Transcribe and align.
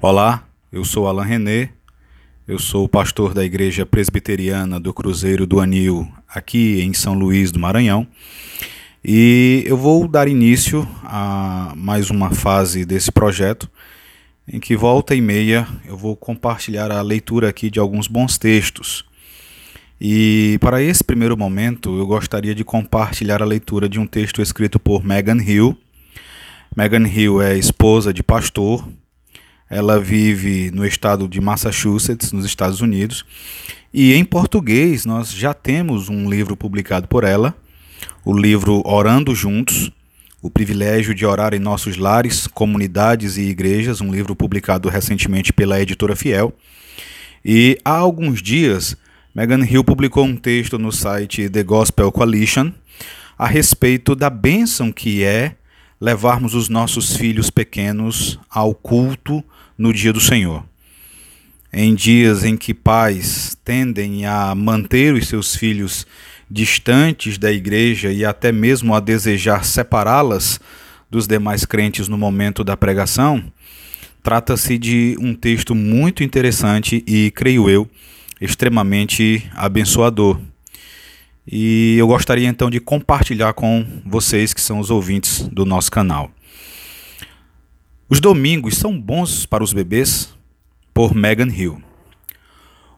Olá, 0.00 0.46
eu 0.70 0.84
sou 0.84 1.08
Alain 1.08 1.26
René, 1.26 1.70
eu 2.46 2.56
sou 2.56 2.88
pastor 2.88 3.34
da 3.34 3.44
Igreja 3.44 3.84
Presbiteriana 3.84 4.78
do 4.78 4.94
Cruzeiro 4.94 5.44
do 5.44 5.58
Anil, 5.58 6.06
aqui 6.28 6.80
em 6.82 6.94
São 6.94 7.14
Luís 7.14 7.50
do 7.50 7.58
Maranhão, 7.58 8.06
e 9.04 9.64
eu 9.66 9.76
vou 9.76 10.06
dar 10.06 10.28
início 10.28 10.88
a 11.02 11.72
mais 11.76 12.10
uma 12.10 12.30
fase 12.30 12.84
desse 12.84 13.10
projeto, 13.10 13.68
em 14.46 14.60
que 14.60 14.76
volta 14.76 15.16
e 15.16 15.20
meia 15.20 15.66
eu 15.84 15.96
vou 15.96 16.14
compartilhar 16.14 16.92
a 16.92 17.02
leitura 17.02 17.48
aqui 17.48 17.68
de 17.68 17.80
alguns 17.80 18.06
bons 18.06 18.38
textos. 18.38 19.04
E 20.00 20.58
para 20.60 20.80
esse 20.80 21.02
primeiro 21.02 21.36
momento, 21.36 21.98
eu 21.98 22.06
gostaria 22.06 22.54
de 22.54 22.62
compartilhar 22.62 23.42
a 23.42 23.46
leitura 23.46 23.88
de 23.88 23.98
um 23.98 24.06
texto 24.06 24.40
escrito 24.40 24.78
por 24.78 25.04
Megan 25.04 25.42
Hill. 25.42 25.76
Megan 26.76 27.08
Hill 27.08 27.42
é 27.42 27.58
esposa 27.58 28.14
de 28.14 28.22
pastor, 28.22 28.88
ela 29.70 30.00
vive 30.00 30.70
no 30.72 30.86
estado 30.86 31.28
de 31.28 31.40
Massachusetts, 31.40 32.32
nos 32.32 32.44
Estados 32.44 32.80
Unidos. 32.80 33.24
E 33.92 34.14
em 34.14 34.24
português, 34.24 35.04
nós 35.04 35.32
já 35.32 35.52
temos 35.52 36.08
um 36.08 36.28
livro 36.28 36.56
publicado 36.56 37.06
por 37.08 37.24
ela, 37.24 37.54
o 38.24 38.36
livro 38.36 38.82
Orando 38.84 39.34
Juntos, 39.34 39.90
o 40.40 40.50
privilégio 40.50 41.14
de 41.14 41.26
orar 41.26 41.52
em 41.52 41.58
nossos 41.58 41.96
lares, 41.96 42.46
comunidades 42.46 43.36
e 43.36 43.42
igrejas, 43.42 44.00
um 44.00 44.10
livro 44.10 44.36
publicado 44.36 44.88
recentemente 44.88 45.52
pela 45.52 45.80
editora 45.80 46.14
Fiel. 46.14 46.52
E 47.44 47.78
há 47.84 47.96
alguns 47.96 48.42
dias, 48.42 48.96
Megan 49.34 49.64
Hill 49.64 49.84
publicou 49.84 50.24
um 50.24 50.36
texto 50.36 50.78
no 50.78 50.92
site 50.92 51.48
The 51.48 51.62
Gospel 51.62 52.12
Coalition 52.12 52.72
a 53.38 53.46
respeito 53.46 54.14
da 54.14 54.28
bênção 54.28 54.90
que 54.90 55.22
é 55.22 55.54
levarmos 56.00 56.54
os 56.54 56.68
nossos 56.68 57.16
filhos 57.16 57.50
pequenos 57.50 58.38
ao 58.48 58.74
culto 58.74 59.42
no 59.76 59.92
dia 59.92 60.12
do 60.12 60.20
Senhor. 60.20 60.64
Em 61.72 61.94
dias 61.94 62.44
em 62.44 62.56
que 62.56 62.72
pais 62.72 63.56
tendem 63.64 64.24
a 64.24 64.54
manter 64.54 65.14
os 65.14 65.28
seus 65.28 65.54
filhos 65.54 66.06
distantes 66.50 67.36
da 67.36 67.52
igreja 67.52 68.10
e 68.10 68.24
até 68.24 68.50
mesmo 68.50 68.94
a 68.94 69.00
desejar 69.00 69.64
separá-las 69.64 70.58
dos 71.10 71.26
demais 71.26 71.64
crentes 71.64 72.08
no 72.08 72.16
momento 72.16 72.64
da 72.64 72.76
pregação, 72.76 73.52
trata-se 74.22 74.78
de 74.78 75.16
um 75.20 75.34
texto 75.34 75.74
muito 75.74 76.22
interessante 76.22 77.02
e, 77.06 77.30
creio 77.30 77.68
eu, 77.68 77.88
extremamente 78.40 79.50
abençoador. 79.54 80.38
E 81.50 81.96
eu 81.96 82.06
gostaria 82.06 82.46
então 82.46 82.68
de 82.68 82.78
compartilhar 82.78 83.54
com 83.54 84.02
vocês 84.04 84.52
que 84.52 84.60
são 84.60 84.78
os 84.78 84.90
ouvintes 84.90 85.48
do 85.48 85.64
nosso 85.64 85.90
canal. 85.90 86.30
Os 88.06 88.20
domingos 88.20 88.76
são 88.76 89.00
bons 89.00 89.46
para 89.46 89.64
os 89.64 89.72
bebês? 89.72 90.34
Por 90.92 91.14
Megan 91.14 91.48
Hill. 91.48 91.82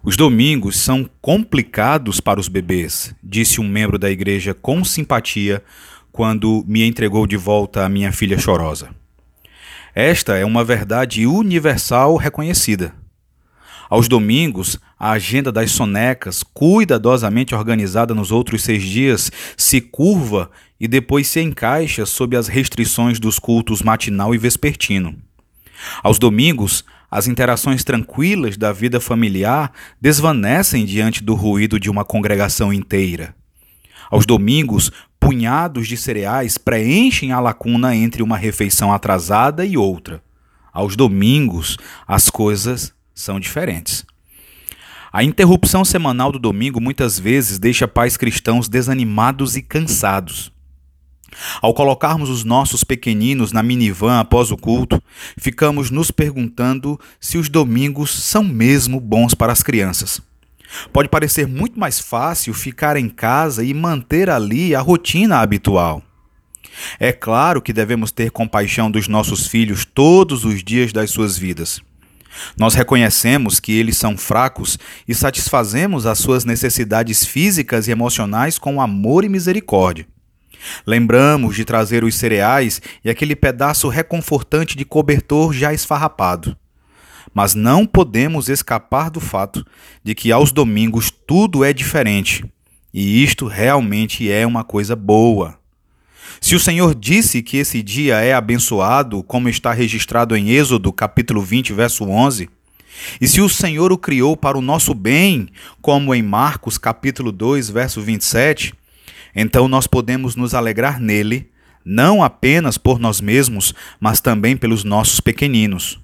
Os 0.03 0.17
domingos 0.17 0.79
são 0.79 1.09
complicados 1.21 2.21
para 2.21 2.41
os 2.41 2.49
bebês, 2.49 3.15
disse 3.23 3.61
um 3.61 3.69
membro 3.69 3.99
da 3.99 4.11
igreja 4.11 4.53
com 4.53 4.83
simpatia 4.83 5.63
quando 6.11 6.65
me 6.67 6.83
entregou 6.83 7.27
de 7.27 7.37
volta 7.37 7.85
a 7.85 7.89
minha 7.89 8.11
filha 8.11 8.39
chorosa. 8.39 8.89
Esta 9.95 10.37
é 10.37 10.45
uma 10.45 10.65
verdade 10.65 11.27
universal 11.27 12.17
reconhecida. 12.17 12.95
Aos 13.91 14.07
domingos, 14.07 14.79
a 14.97 15.11
agenda 15.11 15.51
das 15.51 15.73
sonecas, 15.73 16.45
cuidadosamente 16.45 17.57
organizada 17.57 18.15
nos 18.15 18.31
outros 18.31 18.63
seis 18.63 18.85
dias, 18.85 19.33
se 19.57 19.81
curva 19.81 20.49
e 20.79 20.87
depois 20.87 21.27
se 21.27 21.41
encaixa 21.41 22.07
sob 22.07 22.37
as 22.37 22.47
restrições 22.47 23.19
dos 23.19 23.41
cultos 23.41 23.83
matinal 23.83 24.33
e 24.33 24.39
vespertino. 24.39 25.17
Aos 26.05 26.21
domingos, 26.21 26.85
as 27.11 27.27
interações 27.27 27.83
tranquilas 27.83 28.57
da 28.57 28.73
vida 28.73 29.01
familiar 29.01 29.73
desvanecem 30.01 30.85
diante 30.85 31.21
do 31.25 31.35
ruído 31.35 31.81
de 31.81 31.91
uma 31.91 32.05
congregação 32.05 32.73
inteira. 32.73 33.35
Aos 34.09 34.25
domingos, 34.25 34.93
punhados 35.19 35.89
de 35.89 35.97
cereais 35.97 36.57
preenchem 36.57 37.33
a 37.33 37.41
lacuna 37.41 37.97
entre 37.97 38.23
uma 38.23 38.37
refeição 38.37 38.93
atrasada 38.93 39.67
e 39.67 39.77
outra. 39.77 40.23
Aos 40.73 40.95
domingos, 40.95 41.77
as 42.07 42.31
coisas 42.31 42.93
são 43.21 43.41
diferentes. 43.41 44.05
A 45.13 45.25
interrupção 45.25 45.85
semanal 45.85 46.31
do 46.31 46.39
domingo 46.39 46.81
muitas 46.81 47.19
vezes 47.19 47.59
deixa 47.59 47.89
pais 47.89 48.17
cristãos 48.17 48.69
desanimados 48.69 49.57
e 49.57 49.63
cansados. 49.63 50.53
Ao 51.61 51.75
colocarmos 51.75 52.29
os 52.29 52.45
nossos 52.45 52.85
pequeninos 52.85 53.53
na 53.53 53.63
minivan 53.63 54.21
após 54.21 54.51
o 54.51 54.57
culto, 54.57 55.03
ficamos 55.37 55.91
nos 55.91 56.11
perguntando 56.11 56.99
se 57.21 57.39
os 57.39 57.49
domingos 57.49 58.11
são 58.11 58.45
mesmo 58.45 59.01
bons 59.01 59.35
para 59.35 59.53
as 59.53 59.63
crianças. 59.63 60.21
Pode 60.93 61.09
parecer 61.09 61.47
muito 61.47 61.79
mais 61.79 61.99
fácil 61.99 62.55
ficar 62.55 62.97
em 62.97 63.09
casa 63.09 63.65
e 63.65 63.75
manter 63.75 64.31
ali 64.31 64.75
a 64.75 64.81
rotina 64.81 65.39
habitual. 65.39 66.03
É 66.99 67.13
claro 67.13 67.61
que 67.61 67.73
devemos 67.73 68.13
ter 68.13 68.31
compaixão 68.31 68.91
dos 68.91 69.09
nossos 69.09 69.47
filhos 69.47 69.85
todos 69.85 70.45
os 70.45 70.63
dias 70.63 70.93
das 70.93 71.11
suas 71.11 71.37
vidas. 71.37 71.81
Nós 72.57 72.75
reconhecemos 72.75 73.59
que 73.59 73.73
eles 73.73 73.97
são 73.97 74.17
fracos 74.17 74.79
e 75.07 75.15
satisfazemos 75.15 76.07
as 76.07 76.19
suas 76.19 76.45
necessidades 76.45 77.25
físicas 77.25 77.89
e 77.89 77.91
emocionais 77.91 78.59
com 78.59 78.81
amor 78.81 79.25
e 79.25 79.29
misericórdia. 79.29 80.07
Lembramos 80.87 81.57
de 81.57 81.65
trazer 81.65 82.05
os 82.05 82.15
cereais 82.15 82.81
e 83.05 83.11
aquele 83.11 83.35
pedaço 83.35 83.89
reconfortante 83.89 84.77
de 84.77 84.85
cobertor 84.85 85.53
já 85.53 85.73
esfarrapado. 85.73 86.57
Mas 87.33 87.55
não 87.55 87.87
podemos 87.87 88.49
escapar 88.49 89.11
do 89.11 89.21
fato 89.21 89.65
de 90.03 90.15
que 90.15 90.33
aos 90.33 90.53
domingos 90.53 91.11
tudo 91.11 91.65
é 91.65 91.73
diferente, 91.73 92.45
e 92.93 93.23
isto 93.23 93.47
realmente 93.47 94.31
é 94.31 94.45
uma 94.45 94.65
coisa 94.65 94.97
boa. 94.97 95.60
Se 96.41 96.55
o 96.55 96.61
Senhor 96.61 96.95
disse 96.95 97.43
que 97.43 97.59
esse 97.59 97.83
dia 97.83 98.17
é 98.17 98.33
abençoado, 98.33 99.23
como 99.23 99.49
está 99.49 99.73
registrado 99.73 100.35
em 100.35 100.49
Êxodo, 100.51 100.91
capítulo 100.91 101.43
20, 101.43 101.75
verso 101.75 102.05
11, 102.05 102.49
e 103.21 103.29
se 103.29 103.43
o 103.43 103.49
Senhor 103.49 103.93
o 103.93 103.99
criou 103.99 104.35
para 104.37 104.57
o 104.57 104.63
nosso 104.63 104.95
bem, 104.95 105.49
como 105.83 106.15
em 106.15 106.23
Marcos, 106.23 106.79
capítulo 106.79 107.31
2, 107.31 107.69
verso 107.69 108.01
27, 108.01 108.75
então 109.37 109.69
nós 109.69 109.87
podemos 109.87 110.35
nos 110.35 110.55
alegrar 110.55 110.99
nele, 110.99 111.51
não 111.85 112.23
apenas 112.23 112.79
por 112.79 112.99
nós 112.99 113.21
mesmos, 113.21 113.75
mas 114.01 114.21
também 114.21 114.57
pelos 114.57 114.83
nossos 114.83 115.21
pequeninos. 115.21 116.01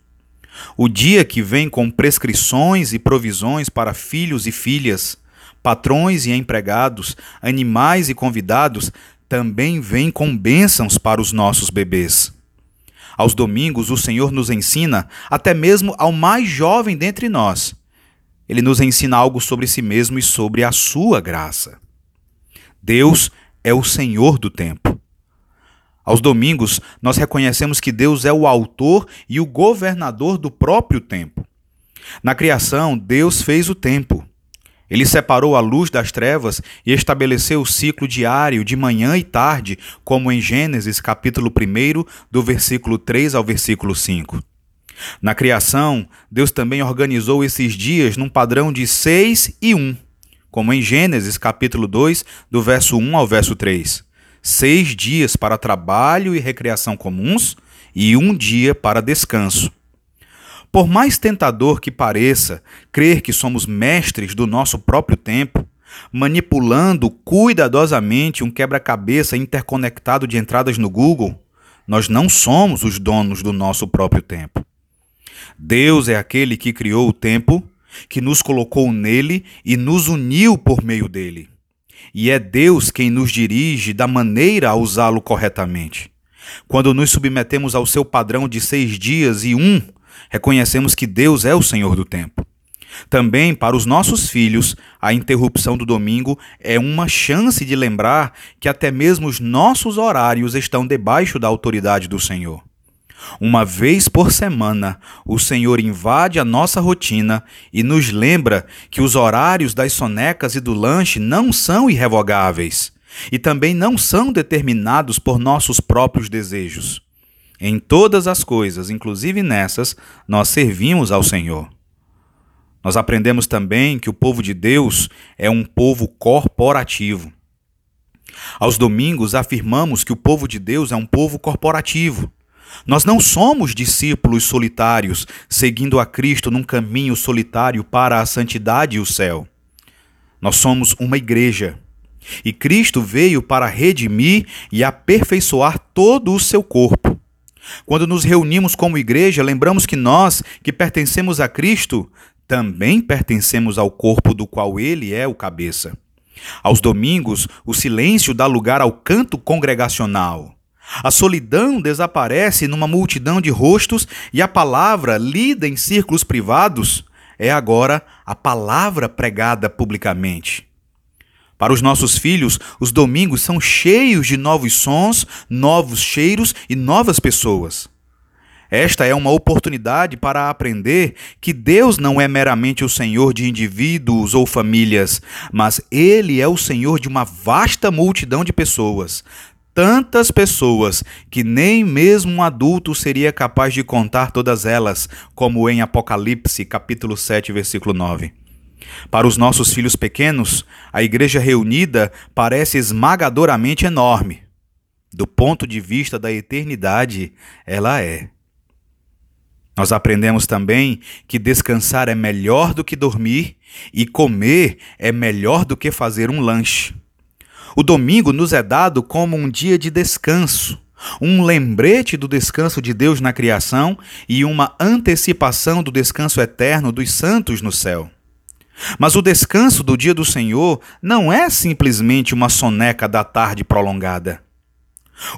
O 0.76 0.86
dia 0.86 1.24
que 1.24 1.42
vem 1.42 1.68
com 1.68 1.90
prescrições 1.90 2.92
e 2.92 2.98
provisões 2.98 3.68
para 3.68 3.94
filhos 3.94 4.46
e 4.46 4.52
filhas, 4.52 5.18
patrões 5.62 6.26
e 6.26 6.32
empregados, 6.32 7.16
animais 7.42 8.08
e 8.08 8.14
convidados, 8.14 8.92
também 9.28 9.80
vem 9.80 10.10
com 10.10 10.36
bênçãos 10.36 10.98
para 10.98 11.20
os 11.20 11.32
nossos 11.32 11.70
bebês. 11.70 12.32
Aos 13.16 13.34
domingos, 13.34 13.90
o 13.90 13.96
Senhor 13.96 14.30
nos 14.30 14.50
ensina, 14.50 15.08
até 15.30 15.54
mesmo 15.54 15.94
ao 15.98 16.12
mais 16.12 16.48
jovem 16.48 16.96
dentre 16.96 17.28
nós. 17.28 17.74
Ele 18.48 18.62
nos 18.62 18.80
ensina 18.80 19.16
algo 19.16 19.40
sobre 19.40 19.66
si 19.66 19.82
mesmo 19.82 20.18
e 20.18 20.22
sobre 20.22 20.62
a 20.62 20.70
sua 20.70 21.20
graça. 21.20 21.78
Deus 22.82 23.30
é 23.64 23.74
o 23.74 23.82
Senhor 23.82 24.38
do 24.38 24.50
tempo. 24.50 25.00
Aos 26.04 26.20
domingos, 26.20 26.80
nós 27.02 27.16
reconhecemos 27.16 27.80
que 27.80 27.90
Deus 27.90 28.24
é 28.24 28.32
o 28.32 28.46
autor 28.46 29.08
e 29.28 29.40
o 29.40 29.46
governador 29.46 30.38
do 30.38 30.50
próprio 30.50 31.00
tempo. 31.00 31.44
Na 32.22 32.34
criação, 32.34 32.96
Deus 32.96 33.42
fez 33.42 33.68
o 33.68 33.74
tempo. 33.74 34.24
Ele 34.88 35.04
separou 35.04 35.56
a 35.56 35.60
luz 35.60 35.90
das 35.90 36.12
trevas 36.12 36.62
e 36.84 36.92
estabeleceu 36.92 37.60
o 37.60 37.66
ciclo 37.66 38.06
diário 38.06 38.64
de 38.64 38.76
manhã 38.76 39.16
e 39.16 39.24
tarde, 39.24 39.78
como 40.04 40.30
em 40.30 40.40
Gênesis 40.40 41.00
capítulo 41.00 41.50
1, 41.50 42.04
do 42.30 42.42
versículo 42.42 42.98
3 42.98 43.34
ao 43.34 43.42
versículo 43.42 43.94
5. 43.94 44.42
Na 45.20 45.34
criação, 45.34 46.06
Deus 46.30 46.50
também 46.50 46.82
organizou 46.82 47.44
esses 47.44 47.74
dias 47.74 48.16
num 48.16 48.28
padrão 48.28 48.72
de 48.72 48.86
6 48.86 49.58
e 49.60 49.74
1, 49.74 49.96
como 50.50 50.72
em 50.72 50.80
Gênesis 50.80 51.36
capítulo 51.36 51.86
2, 51.86 52.24
do 52.50 52.62
verso 52.62 52.96
1 52.96 53.16
ao 53.16 53.26
verso 53.26 53.54
3. 53.54 54.04
Seis 54.40 54.94
dias 54.94 55.34
para 55.34 55.58
trabalho 55.58 56.34
e 56.34 56.38
recreação 56.38 56.96
comuns 56.96 57.56
e 57.94 58.16
um 58.16 58.34
dia 58.34 58.74
para 58.74 59.00
descanso. 59.00 59.72
Por 60.76 60.86
mais 60.86 61.16
tentador 61.16 61.80
que 61.80 61.90
pareça 61.90 62.62
crer 62.92 63.22
que 63.22 63.32
somos 63.32 63.64
mestres 63.64 64.34
do 64.34 64.46
nosso 64.46 64.78
próprio 64.78 65.16
tempo, 65.16 65.66
manipulando 66.12 67.08
cuidadosamente 67.08 68.44
um 68.44 68.50
quebra-cabeça 68.50 69.38
interconectado 69.38 70.26
de 70.26 70.36
entradas 70.36 70.76
no 70.76 70.90
Google, 70.90 71.42
nós 71.88 72.10
não 72.10 72.28
somos 72.28 72.82
os 72.82 72.98
donos 72.98 73.42
do 73.42 73.54
nosso 73.54 73.88
próprio 73.88 74.20
tempo. 74.20 74.62
Deus 75.58 76.08
é 76.10 76.16
aquele 76.16 76.58
que 76.58 76.74
criou 76.74 77.08
o 77.08 77.12
tempo, 77.14 77.66
que 78.06 78.20
nos 78.20 78.42
colocou 78.42 78.92
nele 78.92 79.46
e 79.64 79.78
nos 79.78 80.08
uniu 80.08 80.58
por 80.58 80.84
meio 80.84 81.08
dele. 81.08 81.48
E 82.12 82.28
é 82.28 82.38
Deus 82.38 82.90
quem 82.90 83.08
nos 83.08 83.32
dirige 83.32 83.94
da 83.94 84.06
maneira 84.06 84.68
a 84.68 84.74
usá-lo 84.74 85.22
corretamente. 85.22 86.12
Quando 86.68 86.92
nos 86.92 87.10
submetemos 87.10 87.74
ao 87.74 87.86
seu 87.86 88.04
padrão 88.04 88.46
de 88.46 88.60
seis 88.60 88.98
dias 88.98 89.42
e 89.42 89.54
um, 89.54 89.80
reconhecemos 90.30 90.94
que 90.94 91.06
Deus 91.06 91.44
é 91.44 91.54
o 91.54 91.62
Senhor 91.62 91.94
do 91.96 92.04
tempo. 92.04 92.46
Também 93.10 93.54
para 93.54 93.76
os 93.76 93.84
nossos 93.84 94.28
filhos, 94.28 94.74
a 95.00 95.12
interrupção 95.12 95.76
do 95.76 95.84
domingo 95.84 96.38
é 96.58 96.78
uma 96.78 97.08
chance 97.08 97.64
de 97.64 97.76
lembrar 97.76 98.32
que 98.58 98.68
até 98.68 98.90
mesmo 98.90 99.28
os 99.28 99.40
nossos 99.40 99.98
horários 99.98 100.54
estão 100.54 100.86
debaixo 100.86 101.38
da 101.38 101.48
autoridade 101.48 102.08
do 102.08 102.18
Senhor. 102.18 102.62
Uma 103.40 103.64
vez 103.64 104.08
por 104.08 104.30
semana, 104.30 104.98
o 105.24 105.38
Senhor 105.38 105.80
invade 105.80 106.38
a 106.38 106.44
nossa 106.44 106.80
rotina 106.80 107.42
e 107.72 107.82
nos 107.82 108.10
lembra 108.10 108.66
que 108.90 109.00
os 109.00 109.14
horários 109.14 109.74
das 109.74 109.92
sonecas 109.92 110.54
e 110.54 110.60
do 110.60 110.74
lanche 110.74 111.18
não 111.18 111.52
são 111.52 111.90
irrevogáveis 111.90 112.92
e 113.32 113.38
também 113.38 113.74
não 113.74 113.96
são 113.96 114.32
determinados 114.32 115.18
por 115.18 115.38
nossos 115.38 115.80
próprios 115.80 116.28
desejos. 116.28 117.05
Em 117.60 117.78
todas 117.78 118.26
as 118.26 118.44
coisas, 118.44 118.90
inclusive 118.90 119.42
nessas, 119.42 119.96
nós 120.28 120.48
servimos 120.48 121.10
ao 121.10 121.22
Senhor. 121.22 121.68
Nós 122.84 122.96
aprendemos 122.96 123.46
também 123.46 123.98
que 123.98 124.10
o 124.10 124.14
povo 124.14 124.42
de 124.42 124.54
Deus 124.54 125.08
é 125.36 125.50
um 125.50 125.64
povo 125.64 126.06
corporativo. 126.06 127.32
Aos 128.60 128.78
domingos 128.78 129.34
afirmamos 129.34 130.04
que 130.04 130.12
o 130.12 130.16
povo 130.16 130.46
de 130.46 130.58
Deus 130.58 130.92
é 130.92 130.96
um 130.96 131.06
povo 131.06 131.38
corporativo. 131.38 132.30
Nós 132.86 133.04
não 133.04 133.18
somos 133.20 133.74
discípulos 133.74 134.44
solitários, 134.44 135.26
seguindo 135.48 135.98
a 135.98 136.06
Cristo 136.06 136.50
num 136.50 136.62
caminho 136.62 137.16
solitário 137.16 137.82
para 137.82 138.20
a 138.20 138.26
santidade 138.26 138.96
e 138.96 139.00
o 139.00 139.06
céu. 139.06 139.48
Nós 140.40 140.56
somos 140.56 140.94
uma 141.00 141.16
igreja. 141.16 141.78
E 142.44 142.52
Cristo 142.52 143.00
veio 143.00 143.40
para 143.40 143.66
redimir 143.66 144.46
e 144.70 144.84
aperfeiçoar 144.84 145.78
todo 145.94 146.32
o 146.32 146.40
seu 146.40 146.62
corpo. 146.62 147.18
Quando 147.84 148.06
nos 148.06 148.24
reunimos 148.24 148.74
como 148.74 148.98
igreja, 148.98 149.42
lembramos 149.42 149.86
que 149.86 149.96
nós, 149.96 150.42
que 150.62 150.72
pertencemos 150.72 151.40
a 151.40 151.48
Cristo, 151.48 152.10
também 152.46 153.00
pertencemos 153.00 153.78
ao 153.78 153.90
corpo 153.90 154.32
do 154.32 154.46
qual 154.46 154.78
ele 154.78 155.12
é 155.12 155.26
o 155.26 155.34
cabeça. 155.34 155.96
Aos 156.62 156.80
domingos, 156.80 157.48
o 157.64 157.74
silêncio 157.74 158.34
dá 158.34 158.46
lugar 158.46 158.80
ao 158.80 158.92
canto 158.92 159.38
congregacional. 159.38 160.54
A 161.02 161.10
solidão 161.10 161.80
desaparece 161.80 162.68
numa 162.68 162.86
multidão 162.86 163.40
de 163.40 163.50
rostos 163.50 164.06
e 164.32 164.40
a 164.40 164.46
palavra, 164.46 165.18
lida 165.18 165.66
em 165.66 165.76
círculos 165.76 166.22
privados, 166.22 167.04
é 167.38 167.50
agora 167.50 168.02
a 168.24 168.34
palavra 168.34 169.08
pregada 169.08 169.68
publicamente. 169.68 170.65
Para 171.58 171.72
os 171.72 171.80
nossos 171.80 172.18
filhos, 172.18 172.58
os 172.78 172.92
domingos 172.92 173.40
são 173.42 173.60
cheios 173.60 174.26
de 174.26 174.36
novos 174.36 174.74
sons, 174.74 175.26
novos 175.48 176.00
cheiros 176.00 176.54
e 176.68 176.76
novas 176.76 177.18
pessoas. 177.18 177.88
Esta 178.70 179.06
é 179.06 179.14
uma 179.14 179.30
oportunidade 179.30 180.16
para 180.16 180.50
aprender 180.50 181.14
que 181.40 181.52
Deus 181.52 181.98
não 181.98 182.20
é 182.20 182.26
meramente 182.26 182.84
o 182.84 182.88
Senhor 182.88 183.32
de 183.32 183.48
indivíduos 183.48 184.34
ou 184.34 184.44
famílias, 184.44 185.22
mas 185.52 185.80
Ele 185.90 186.40
é 186.40 186.48
o 186.48 186.56
Senhor 186.56 186.98
de 186.98 187.08
uma 187.08 187.24
vasta 187.24 187.90
multidão 187.90 188.44
de 188.44 188.52
pessoas, 188.52 189.22
tantas 189.72 190.30
pessoas 190.30 191.04
que 191.30 191.44
nem 191.44 191.84
mesmo 191.84 192.32
um 192.32 192.42
adulto 192.42 192.94
seria 192.94 193.32
capaz 193.32 193.72
de 193.72 193.84
contar 193.84 194.30
todas 194.32 194.66
elas, 194.66 195.08
como 195.34 195.68
em 195.70 195.80
Apocalipse, 195.80 196.64
capítulo 196.64 197.16
7, 197.16 197.52
versículo 197.52 197.94
9. 197.94 198.45
Para 199.10 199.26
os 199.26 199.36
nossos 199.36 199.72
filhos 199.72 199.96
pequenos, 199.96 200.64
a 200.92 201.02
igreja 201.02 201.40
reunida 201.40 202.12
parece 202.34 202.78
esmagadoramente 202.78 203.86
enorme. 203.86 204.42
Do 205.12 205.26
ponto 205.26 205.66
de 205.66 205.80
vista 205.80 206.18
da 206.18 206.30
eternidade, 206.32 207.32
ela 207.66 208.00
é. 208.02 208.28
Nós 209.76 209.92
aprendemos 209.92 210.46
também 210.46 211.00
que 211.28 211.38
descansar 211.38 212.08
é 212.08 212.14
melhor 212.14 212.72
do 212.72 212.82
que 212.82 212.96
dormir 212.96 213.56
e 213.92 214.06
comer 214.06 214.78
é 214.98 215.12
melhor 215.12 215.64
do 215.64 215.76
que 215.76 215.90
fazer 215.90 216.30
um 216.30 216.40
lanche. 216.40 216.94
O 217.76 217.82
domingo 217.82 218.32
nos 218.32 218.54
é 218.54 218.62
dado 218.62 219.02
como 219.02 219.36
um 219.36 219.50
dia 219.50 219.78
de 219.78 219.90
descanso, 219.90 220.80
um 221.20 221.44
lembrete 221.44 222.16
do 222.16 222.26
descanso 222.26 222.80
de 222.80 222.94
Deus 222.94 223.20
na 223.20 223.34
criação 223.34 223.98
e 224.26 224.46
uma 224.46 224.74
antecipação 224.80 225.82
do 225.82 225.90
descanso 225.90 226.40
eterno 226.40 226.90
dos 226.90 227.12
santos 227.12 227.60
no 227.60 227.70
céu. 227.70 228.10
Mas 228.98 229.16
o 229.16 229.22
descanso 229.22 229.82
do 229.82 229.96
dia 229.96 230.14
do 230.14 230.24
Senhor 230.24 230.80
não 231.00 231.32
é 231.32 231.48
simplesmente 231.48 232.34
uma 232.34 232.48
soneca 232.48 233.08
da 233.08 233.24
tarde 233.24 233.64
prolongada. 233.64 234.40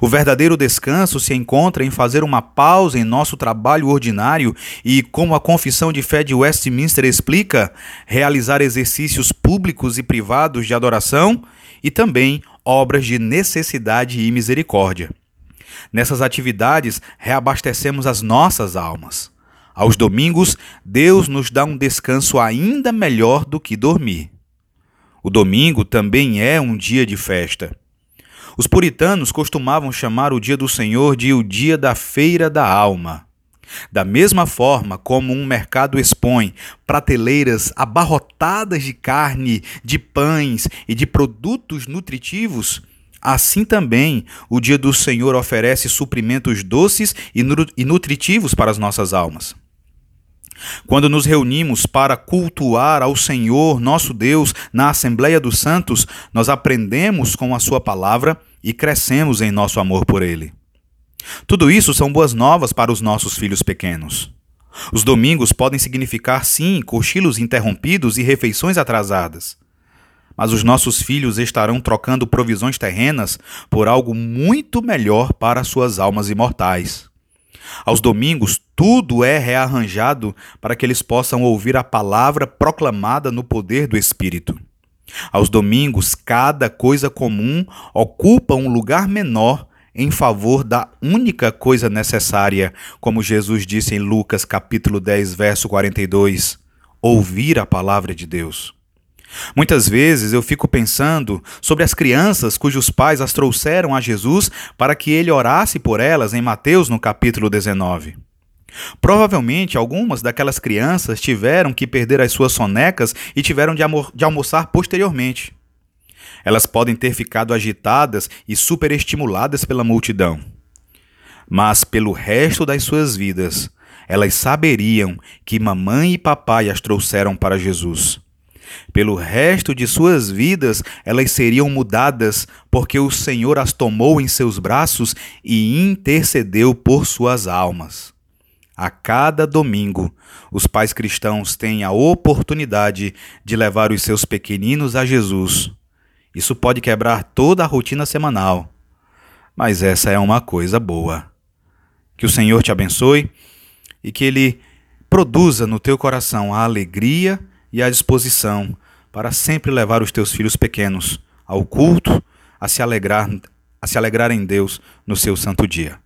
O 0.01 0.07
verdadeiro 0.07 0.57
descanso 0.57 1.19
se 1.19 1.33
encontra 1.33 1.85
em 1.85 1.89
fazer 1.89 2.23
uma 2.23 2.41
pausa 2.41 2.99
em 2.99 3.03
nosso 3.03 3.37
trabalho 3.37 3.87
ordinário 3.87 4.53
e, 4.83 5.01
como 5.01 5.33
a 5.33 5.39
Confissão 5.39 5.93
de 5.93 6.01
Fé 6.01 6.21
de 6.21 6.33
Westminster 6.33 7.05
explica, 7.05 7.71
realizar 8.05 8.61
exercícios 8.61 9.31
públicos 9.31 9.97
e 9.97 10.03
privados 10.03 10.67
de 10.67 10.73
adoração 10.73 11.43
e 11.81 11.89
também 11.89 12.43
obras 12.65 13.05
de 13.05 13.17
necessidade 13.17 14.19
e 14.19 14.31
misericórdia. 14.31 15.09
Nessas 15.93 16.21
atividades, 16.21 17.01
reabastecemos 17.17 18.05
as 18.05 18.21
nossas 18.21 18.75
almas. 18.75 19.31
Aos 19.79 19.95
domingos, 19.95 20.57
Deus 20.83 21.29
nos 21.29 21.49
dá 21.49 21.63
um 21.63 21.77
descanso 21.77 22.37
ainda 22.37 22.91
melhor 22.91 23.45
do 23.45 23.61
que 23.61 23.77
dormir. 23.77 24.29
O 25.23 25.29
domingo 25.29 25.85
também 25.85 26.41
é 26.41 26.59
um 26.59 26.75
dia 26.75 27.05
de 27.05 27.15
festa. 27.15 27.73
Os 28.57 28.67
puritanos 28.67 29.31
costumavam 29.31 29.89
chamar 29.89 30.33
o 30.33 30.39
dia 30.41 30.57
do 30.57 30.67
Senhor 30.67 31.15
de 31.15 31.31
o 31.31 31.41
dia 31.41 31.77
da 31.77 31.95
feira 31.95 32.49
da 32.49 32.67
alma. 32.67 33.25
Da 33.89 34.03
mesma 34.03 34.45
forma 34.45 34.97
como 34.97 35.31
um 35.31 35.45
mercado 35.45 35.97
expõe 35.97 36.53
prateleiras 36.85 37.71
abarrotadas 37.73 38.83
de 38.83 38.91
carne, 38.91 39.63
de 39.81 39.97
pães 39.97 40.67
e 40.89 40.93
de 40.93 41.05
produtos 41.05 41.87
nutritivos, 41.87 42.81
assim 43.21 43.63
também 43.63 44.25
o 44.49 44.59
dia 44.59 44.77
do 44.77 44.93
Senhor 44.93 45.35
oferece 45.35 45.87
suprimentos 45.87 46.65
doces 46.65 47.15
e 47.33 47.85
nutritivos 47.85 48.53
para 48.53 48.71
as 48.71 48.77
nossas 48.77 49.13
almas. 49.13 49.55
Quando 50.87 51.09
nos 51.09 51.25
reunimos 51.25 51.85
para 51.85 52.17
cultuar 52.17 53.01
ao 53.01 53.15
Senhor, 53.15 53.79
nosso 53.79 54.13
Deus, 54.13 54.53
na 54.73 54.89
Assembleia 54.89 55.39
dos 55.39 55.59
Santos, 55.59 56.05
nós 56.33 56.49
aprendemos 56.49 57.35
com 57.35 57.55
a 57.55 57.59
Sua 57.59 57.79
palavra 57.79 58.37
e 58.63 58.73
crescemos 58.73 59.41
em 59.41 59.51
nosso 59.51 59.79
amor 59.79 60.05
por 60.05 60.21
Ele. 60.21 60.53
Tudo 61.45 61.69
isso 61.69 61.93
são 61.93 62.11
boas 62.11 62.33
novas 62.33 62.73
para 62.73 62.91
os 62.91 63.01
nossos 63.01 63.37
filhos 63.37 63.61
pequenos. 63.61 64.31
Os 64.91 65.03
domingos 65.03 65.51
podem 65.51 65.79
significar, 65.79 66.45
sim, 66.45 66.81
cochilos 66.81 67.37
interrompidos 67.37 68.17
e 68.17 68.23
refeições 68.23 68.77
atrasadas. 68.77 69.57
Mas 70.37 70.53
os 70.53 70.63
nossos 70.63 71.01
filhos 71.01 71.37
estarão 71.37 71.81
trocando 71.81 72.25
provisões 72.25 72.77
terrenas 72.77 73.37
por 73.69 73.87
algo 73.87 74.15
muito 74.15 74.81
melhor 74.81 75.33
para 75.33 75.63
suas 75.63 75.99
almas 75.99 76.29
imortais. 76.29 77.09
Aos 77.85 77.99
domingos, 77.99 78.59
tudo 78.79 79.25
é 79.25 79.37
rearranjado 79.37 80.33
para 80.61 80.73
que 80.73 80.85
eles 80.85 81.01
possam 81.01 81.43
ouvir 81.43 81.75
a 81.75 81.83
palavra 81.83 82.47
proclamada 82.47 83.29
no 83.29 83.43
poder 83.43 83.87
do 83.87 83.97
Espírito. 83.97 84.57
Aos 85.33 85.49
domingos, 85.49 86.15
cada 86.15 86.69
coisa 86.69 87.09
comum 87.09 87.65
ocupa 87.93 88.55
um 88.55 88.69
lugar 88.69 89.05
menor 89.05 89.67
em 89.93 90.09
favor 90.09 90.63
da 90.63 90.87
única 91.01 91.51
coisa 91.51 91.89
necessária, 91.89 92.73
como 93.01 93.21
Jesus 93.21 93.65
disse 93.67 93.95
em 93.95 93.99
Lucas 93.99 94.45
capítulo 94.45 95.01
10, 95.01 95.33
verso 95.33 95.67
42, 95.67 96.57
ouvir 97.01 97.59
a 97.59 97.65
palavra 97.65 98.15
de 98.15 98.25
Deus. 98.25 98.73
Muitas 99.53 99.89
vezes 99.89 100.31
eu 100.31 100.41
fico 100.41 100.69
pensando 100.69 101.43
sobre 101.61 101.83
as 101.83 101.93
crianças 101.93 102.57
cujos 102.57 102.89
pais 102.89 103.19
as 103.19 103.33
trouxeram 103.33 103.93
a 103.93 103.99
Jesus 103.99 104.49
para 104.77 104.95
que 104.95 105.11
ele 105.11 105.29
orasse 105.29 105.79
por 105.79 105.99
elas 105.99 106.33
em 106.33 106.41
Mateus 106.41 106.87
no 106.87 106.97
capítulo 106.97 107.49
19. 107.49 108.28
Provavelmente 109.01 109.77
algumas 109.77 110.21
daquelas 110.21 110.59
crianças 110.59 111.21
tiveram 111.21 111.73
que 111.73 111.87
perder 111.87 112.21
as 112.21 112.31
suas 112.31 112.51
sonecas 112.51 113.13
e 113.35 113.41
tiveram 113.41 113.75
de, 113.75 113.83
de 114.13 114.23
almoçar 114.23 114.67
posteriormente. 114.67 115.53
Elas 116.43 116.65
podem 116.65 116.95
ter 116.95 117.13
ficado 117.13 117.53
agitadas 117.53 118.29
e 118.47 118.55
superestimuladas 118.55 119.65
pela 119.65 119.83
multidão. 119.83 120.39
Mas 121.49 121.83
pelo 121.83 122.11
resto 122.11 122.65
das 122.65 122.83
suas 122.83 123.15
vidas, 123.15 123.69
elas 124.07 124.33
saberiam 124.33 125.17
que 125.45 125.59
mamãe 125.59 126.13
e 126.13 126.17
papai 126.17 126.69
as 126.69 126.79
trouxeram 126.79 127.35
para 127.35 127.57
Jesus. 127.57 128.19
Pelo 128.93 129.15
resto 129.15 129.73
de 129.73 129.87
suas 129.87 130.29
vidas, 130.29 130.83
elas 131.03 131.31
seriam 131.31 131.69
mudadas, 131.69 132.47
porque 132.69 132.99
o 132.99 133.09
Senhor 133.09 133.57
as 133.57 133.73
tomou 133.73 134.21
em 134.21 134.27
seus 134.27 134.59
braços 134.59 135.15
e 135.43 135.81
intercedeu 135.81 136.75
por 136.75 137.05
suas 137.05 137.47
almas. 137.47 138.13
A 138.81 138.89
cada 138.89 139.45
domingo, 139.45 140.09
os 140.49 140.65
pais 140.65 140.93
cristãos 140.93 141.57
têm 141.57 141.83
a 141.83 141.91
oportunidade 141.91 143.13
de 143.43 143.57
levar 143.57 143.91
os 143.91 144.01
seus 144.01 144.23
pequeninos 144.23 144.95
a 144.95 145.05
Jesus. 145.05 145.69
Isso 146.33 146.55
pode 146.55 146.79
quebrar 146.79 147.25
toda 147.25 147.61
a 147.61 147.67
rotina 147.67 148.05
semanal, 148.05 148.73
mas 149.53 149.83
essa 149.83 150.11
é 150.11 150.17
uma 150.17 150.39
coisa 150.39 150.79
boa. 150.79 151.29
Que 152.15 152.25
o 152.25 152.29
Senhor 152.29 152.63
te 152.63 152.71
abençoe 152.71 153.29
e 154.01 154.13
que 154.13 154.23
Ele 154.23 154.61
produza 155.09 155.67
no 155.67 155.77
teu 155.77 155.97
coração 155.97 156.53
a 156.53 156.63
alegria 156.63 157.37
e 157.73 157.83
a 157.83 157.89
disposição 157.89 158.77
para 159.11 159.33
sempre 159.33 159.73
levar 159.73 160.01
os 160.01 160.09
teus 160.09 160.31
filhos 160.31 160.55
pequenos 160.55 161.19
ao 161.45 161.65
culto, 161.65 162.23
a 162.57 162.69
se 162.69 162.81
alegrar, 162.81 163.29
a 163.81 163.85
se 163.85 163.97
alegrar 163.97 164.31
em 164.31 164.45
Deus 164.45 164.79
no 165.05 165.17
seu 165.17 165.35
santo 165.35 165.67
dia. 165.67 165.99